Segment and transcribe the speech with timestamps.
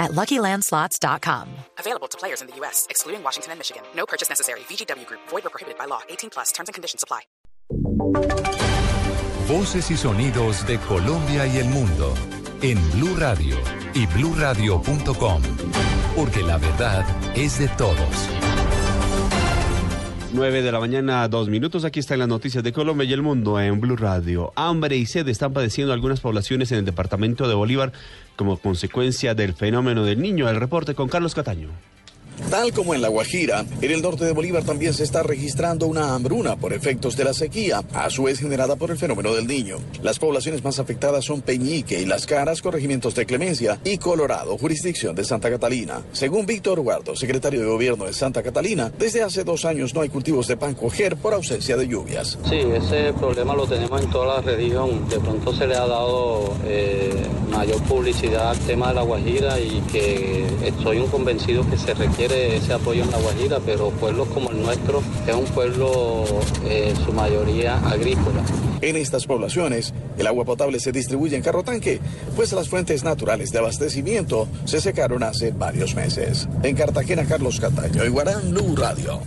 [0.00, 1.48] at LuckyLandSlots.com.
[1.78, 3.84] Available to players in the U.S., excluding Washington and Michigan.
[3.94, 4.60] No purchase necessary.
[4.60, 5.20] VGW Group.
[5.28, 6.00] Void or prohibited by law.
[6.08, 6.50] 18 plus.
[6.50, 7.22] Terms and conditions apply.
[9.46, 12.14] Voces y sonidos de Colombia y el mundo
[12.62, 13.56] en Blue Radio
[13.94, 15.42] y BlueRadio.com.
[16.16, 17.04] Porque la verdad
[17.36, 18.59] es de todos.
[20.32, 21.84] 9 de la mañana, dos minutos.
[21.84, 24.52] Aquí están las noticias de Colombia y el mundo en Blue Radio.
[24.54, 27.92] Hambre y sed están padeciendo algunas poblaciones en el departamento de Bolívar
[28.36, 30.48] como consecuencia del fenómeno del niño.
[30.48, 31.70] El reporte con Carlos Cataño.
[32.48, 36.14] Tal como en La Guajira, en el norte de Bolívar también se está registrando una
[36.14, 39.76] hambruna por efectos de la sequía, a su vez generada por el fenómeno del niño.
[40.02, 45.14] Las poblaciones más afectadas son Peñique y Las Caras, corregimientos de Clemencia, y Colorado, jurisdicción
[45.14, 46.02] de Santa Catalina.
[46.12, 50.08] Según Víctor Guardo, secretario de Gobierno de Santa Catalina, desde hace dos años no hay
[50.08, 52.38] cultivos de pan coger por ausencia de lluvias.
[52.48, 55.08] Sí, ese problema lo tenemos en toda la región.
[55.08, 57.10] De pronto se le ha dado eh,
[57.50, 62.56] mayor publicidad al tema de La Guajira y que estoy un convencido que se requiere
[62.56, 66.24] ese apoyo en La Guajira, pero pueblos como el nuestro es un pueblo
[66.68, 68.42] en su mayoría agrícola.
[68.82, 72.00] En estas poblaciones, el agua potable se distribuye en carro tanque,
[72.34, 76.48] pues las fuentes naturales de abastecimiento se secaron hace varios meses.
[76.62, 79.20] En Cartagena, Carlos Cataño, Iguarán, Blue Radio.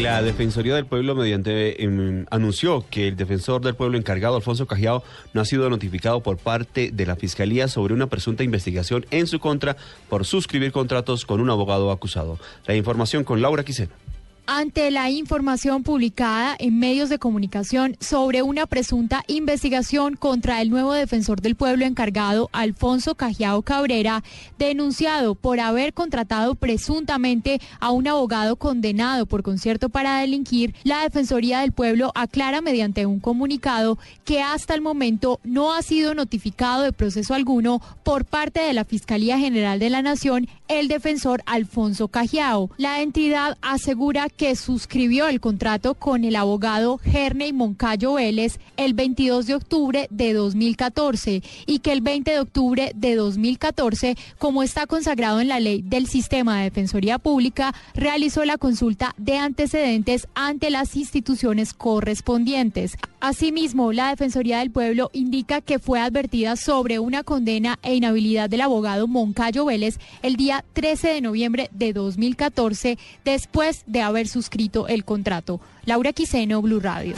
[0.00, 5.04] La Defensoría del Pueblo mediante em, anunció que el defensor del pueblo encargado, Alfonso Cajiao,
[5.32, 9.38] no ha sido notificado por parte de la Fiscalía sobre una presunta investigación en su
[9.38, 9.76] contra
[10.08, 12.38] por suscribir contratos con un abogado acusado.
[12.66, 14.03] La información con Laura Quiseno
[14.46, 20.92] ante la información publicada en medios de comunicación sobre una presunta investigación contra el nuevo
[20.92, 24.22] defensor del pueblo encargado, Alfonso Cajiao Cabrera,
[24.58, 31.60] denunciado por haber contratado presuntamente a un abogado condenado por concierto para delinquir, la Defensoría
[31.60, 36.92] del Pueblo aclara mediante un comunicado que hasta el momento no ha sido notificado de
[36.92, 42.70] proceso alguno por parte de la Fiscalía General de la Nación el defensor Alfonso Cajiao.
[42.76, 49.46] La entidad asegura que suscribió el contrato con el abogado Gerney Moncayo Vélez el 22
[49.46, 55.40] de octubre de 2014 y que el 20 de octubre de 2014, como está consagrado
[55.40, 60.96] en la ley del sistema de defensoría pública, realizó la consulta de antecedentes ante las
[60.96, 62.96] instituciones correspondientes.
[63.20, 68.60] Asimismo, la Defensoría del Pueblo indica que fue advertida sobre una condena e inhabilidad del
[68.60, 75.04] abogado Moncayo Vélez el día 13 de noviembre de 2014, después de haber suscrito el
[75.04, 75.60] contrato.
[75.84, 77.14] Laura Quiseno, Blue Radio.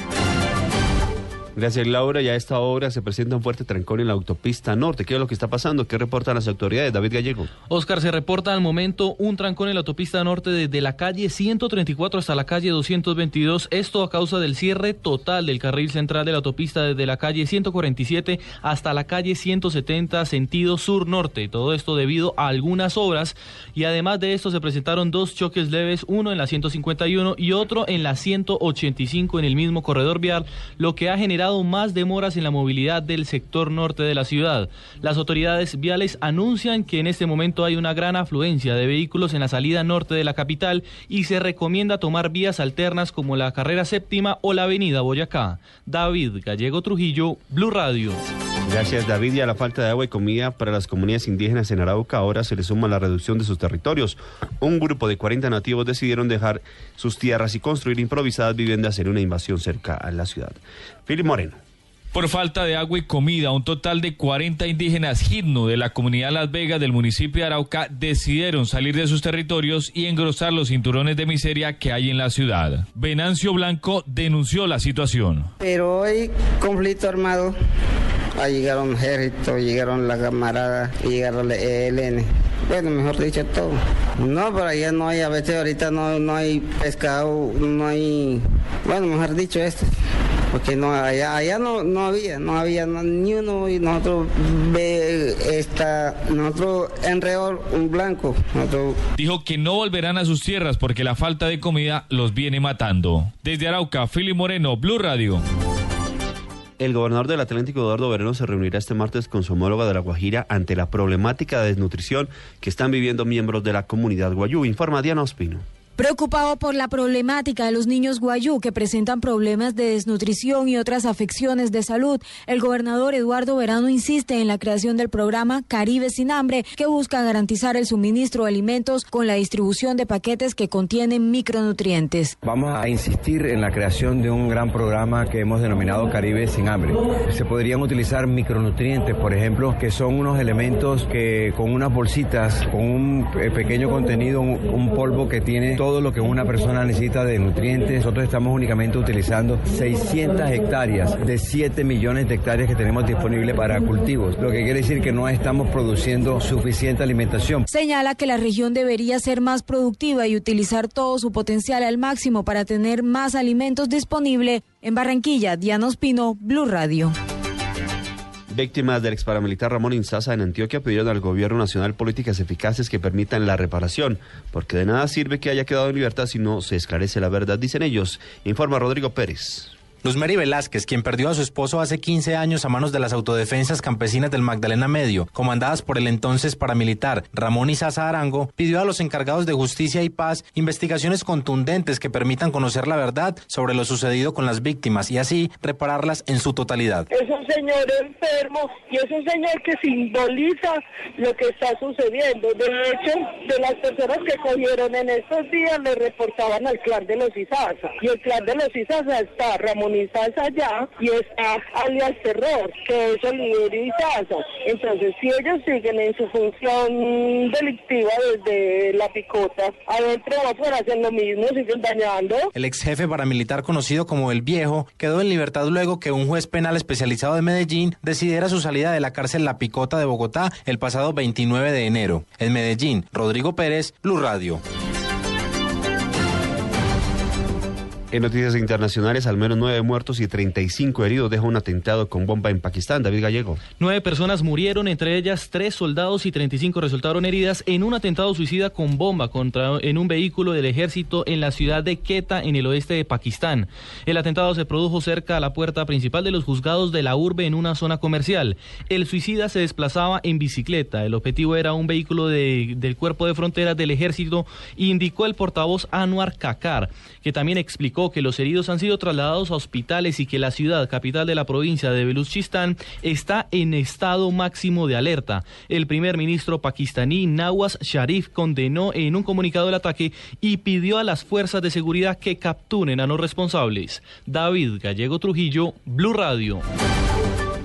[1.56, 2.20] Gracias, Laura.
[2.20, 5.06] Y a esta hora se presenta un fuerte trancón en la autopista norte.
[5.06, 5.88] ¿Qué es lo que está pasando?
[5.88, 6.92] ¿Qué reportan las autoridades?
[6.92, 7.46] David Gallego.
[7.68, 12.20] Oscar, se reporta al momento un trancón en la autopista norte desde la calle 134
[12.20, 13.68] hasta la calle 222.
[13.70, 17.46] Esto a causa del cierre total del carril central de la autopista desde la calle
[17.46, 21.48] 147 hasta la calle 170, sentido sur-norte.
[21.48, 23.34] Todo esto debido a algunas obras.
[23.74, 27.88] Y además de esto se presentaron dos choques leves, uno en la 151 y otro
[27.88, 30.44] en la 185 en el mismo corredor vial,
[30.76, 34.68] lo que ha generado más demoras en la movilidad del sector norte de la ciudad.
[35.00, 39.40] Las autoridades viales anuncian que en este momento hay una gran afluencia de vehículos en
[39.40, 43.84] la salida norte de la capital y se recomienda tomar vías alternas como la carrera
[43.84, 45.58] séptima o la avenida Boyacá.
[45.86, 48.12] David Gallego Trujillo, Blue Radio.
[48.76, 51.80] Gracias David y a la falta de agua y comida para las comunidades indígenas en
[51.80, 54.18] Arauca ahora se le suma la reducción de sus territorios.
[54.60, 56.60] Un grupo de 40 nativos decidieron dejar
[56.94, 60.52] sus tierras y construir improvisadas viviendas en una invasión cerca a la ciudad.
[61.06, 61.56] Philip Moreno.
[62.12, 66.32] Por falta de agua y comida, un total de 40 indígenas Hidnu de la comunidad
[66.32, 71.16] Las Vegas del municipio de Arauca decidieron salir de sus territorios y engrosar los cinturones
[71.16, 72.86] de miseria que hay en la ciudad.
[72.94, 75.46] Venancio Blanco denunció la situación.
[75.60, 76.30] Pero hay
[76.60, 77.54] conflicto armado.
[78.38, 82.24] Ahí llegaron ejércitos, llegaron las camaradas, llegaron el ELN.
[82.68, 83.70] Bueno, mejor dicho todo.
[84.18, 88.40] No, pero allá no hay, a veces ahorita no, no hay pescado, no hay,
[88.84, 89.86] bueno, mejor dicho esto
[90.56, 94.28] porque no allá, allá no, no había, no había ni uno y nosotros
[94.72, 98.34] ve esta, nosotros enredó un blanco.
[99.16, 103.32] Dijo que no volverán a sus tierras porque la falta de comida los viene matando.
[103.42, 105.42] Desde Arauca, Fili Moreno, Blue Radio.
[106.78, 110.00] El gobernador del Atlántico, Eduardo Vereno, se reunirá este martes con su homóloga de La
[110.00, 112.28] Guajira ante la problemática de desnutrición
[112.60, 114.66] que están viviendo miembros de la comunidad guayú.
[114.66, 115.75] Informa Diana Ospino.
[115.96, 121.06] Preocupado por la problemática de los niños guayú que presentan problemas de desnutrición y otras
[121.06, 126.30] afecciones de salud, el gobernador Eduardo Verano insiste en la creación del programa Caribe sin
[126.30, 131.30] hambre, que busca garantizar el suministro de alimentos con la distribución de paquetes que contienen
[131.30, 132.36] micronutrientes.
[132.42, 136.68] Vamos a insistir en la creación de un gran programa que hemos denominado Caribe sin
[136.68, 136.92] hambre.
[137.30, 142.82] Se podrían utilizar micronutrientes, por ejemplo, que son unos elementos que con unas bolsitas, con
[142.82, 147.38] un eh, pequeño contenido, un, polvo que tiene todo lo que una persona necesita de
[147.38, 147.98] nutrientes.
[147.98, 153.80] Nosotros estamos únicamente utilizando 600 hectáreas de 7 millones de hectáreas que tenemos disponibles para
[153.80, 157.66] cultivos, lo que quiere decir que no estamos produciendo suficiente alimentación.
[157.68, 162.44] Señala que la región debería ser más productiva y utilizar todo su potencial al máximo
[162.44, 164.62] para tener más alimentos disponibles.
[164.82, 167.12] En Barranquilla, Diana Ospino, Blue Radio.
[168.56, 172.98] Víctimas del ex paramilitar Ramón Insaza en Antioquia pidieron al gobierno nacional políticas eficaces que
[172.98, 174.18] permitan la reparación,
[174.50, 177.58] porque de nada sirve que haya quedado en libertad si no se esclarece la verdad,
[177.58, 178.18] dicen ellos.
[178.46, 179.75] Informa Rodrigo Pérez.
[180.02, 183.12] Luz Mary Velázquez, quien perdió a su esposo hace 15 años a manos de las
[183.12, 188.84] autodefensas campesinas del Magdalena Medio, comandadas por el entonces paramilitar Ramón Isaza Arango, pidió a
[188.84, 193.84] los encargados de justicia y paz investigaciones contundentes que permitan conocer la verdad sobre lo
[193.84, 197.06] sucedido con las víctimas y así repararlas en su totalidad.
[197.10, 200.74] Es un señor enfermo y es un señor que simboliza
[201.16, 202.48] lo que está sucediendo.
[202.54, 203.18] De hecho,
[203.48, 207.90] de las personas que cogieron en estos días le reportaban al clan de los Isaza.
[208.02, 213.12] Y el clan de los Isaza está Ramón Izaza allá y está alias Terror, que
[213.12, 214.36] es líder Izaza.
[214.66, 221.10] Entonces, si ellos siguen en su función delictiva desde la picota, adentro afuera hacen lo
[221.12, 222.36] mismo, siguen dañando.
[222.54, 226.46] El ex jefe paramilitar conocido como El Viejo quedó en libertad luego que un juez
[226.46, 230.78] penal especializado de Medellín decidiera su salida de la cárcel La Picota de Bogotá el
[230.78, 232.24] pasado 29 de enero.
[232.38, 234.60] En Medellín, Rodrigo Pérez, Blue Radio.
[238.12, 242.50] En noticias internacionales, al menos nueve muertos y 35 heridos deja un atentado con bomba
[242.50, 243.02] en Pakistán.
[243.02, 243.58] David Gallego.
[243.80, 248.70] Nueve personas murieron, entre ellas tres soldados y 35 resultaron heridas en un atentado suicida
[248.70, 252.68] con bomba contra en un vehículo del ejército en la ciudad de Quetta, en el
[252.68, 253.66] oeste de Pakistán.
[254.06, 257.44] El atentado se produjo cerca a la puerta principal de los juzgados de la urbe
[257.44, 258.56] en una zona comercial.
[258.88, 261.04] El suicida se desplazaba en bicicleta.
[261.04, 265.88] El objetivo era un vehículo de, del cuerpo de fronteras del ejército, indicó el portavoz
[265.90, 266.88] Anwar Kakar,
[267.20, 270.88] que también explicó que los heridos han sido trasladados a hospitales y que la ciudad
[270.88, 275.44] capital de la provincia de Beluchistán está en estado máximo de alerta.
[275.70, 281.04] El primer ministro pakistaní Nawaz Sharif condenó en un comunicado el ataque y pidió a
[281.04, 284.02] las fuerzas de seguridad que capturen a los responsables.
[284.26, 286.60] David Gallego Trujillo, Blue Radio.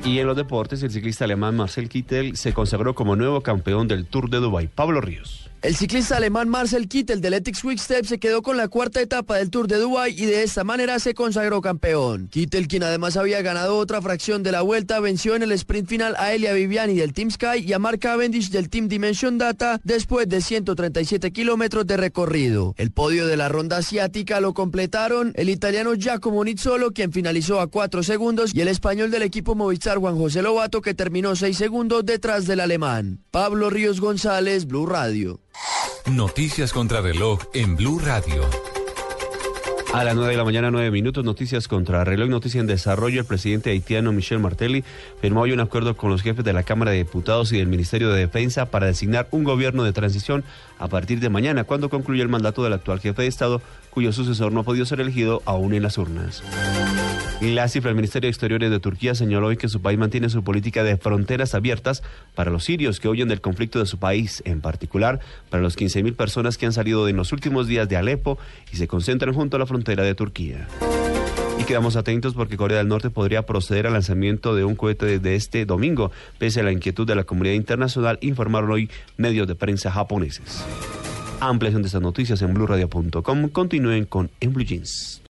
[0.04, 4.06] Y en los deportes, el ciclista alemán Marcel Kittel se consagró como nuevo campeón del
[4.08, 4.68] Tour de Dubái.
[4.68, 5.52] Pablo Ríos.
[5.62, 9.38] El ciclista alemán Marcel Kittel del Ethics Quick Step se quedó con la cuarta etapa
[9.38, 12.30] del Tour de Dubái y de esta manera se consagró campeón.
[12.32, 16.16] Kittel, quien además había ganado otra fracción de la vuelta, venció en el sprint final
[16.18, 20.28] a Elia Viviani del Team Sky y a Mark Cavendish del Team Dimension Data después
[20.28, 22.74] de 137 kilómetros de recorrido.
[22.78, 27.68] El podio de la ronda asiática lo completaron el italiano Giacomo Nizzolo, quien finalizó a
[27.68, 32.06] 4 segundos, y el español del equipo Movistar Juan José Lobato, que terminó 6 segundos
[32.06, 33.20] detrás del alemán.
[33.32, 35.40] Pablo Ríos González, Blue Radio.
[36.06, 38.44] Noticias contra reloj en Blue Radio.
[39.94, 43.20] A las 9 de la mañana, 9 minutos, noticias contra reloj, noticia en desarrollo.
[43.20, 44.86] El presidente haitiano Michel Martelly
[45.20, 48.10] firmó hoy un acuerdo con los jefes de la Cámara de Diputados y del Ministerio
[48.10, 50.46] de Defensa para designar un gobierno de transición
[50.80, 54.54] a partir de mañana, cuando concluya el mandato del actual jefe de Estado, cuyo sucesor
[54.54, 56.42] no ha podido ser elegido aún en las urnas.
[57.42, 60.44] La cifra del Ministerio de Exteriores de Turquía señaló hoy que su país mantiene su
[60.44, 62.04] política de fronteras abiertas
[62.36, 65.20] para los sirios que huyen del conflicto de su país, en particular
[65.50, 68.38] para los 15.000 personas que han salido en los últimos días de Alepo
[68.72, 70.68] y se concentran junto a la frontera de Turquía.
[71.60, 75.34] Y quedamos atentos porque Corea del Norte podría proceder al lanzamiento de un cohete desde
[75.34, 79.92] este domingo, pese a la inquietud de la comunidad internacional, informaron hoy medios de prensa
[79.92, 80.64] japoneses.
[81.40, 83.50] Ampliación de estas noticias en blueradio.com.
[83.50, 85.22] Continúen con En Blue Jeans.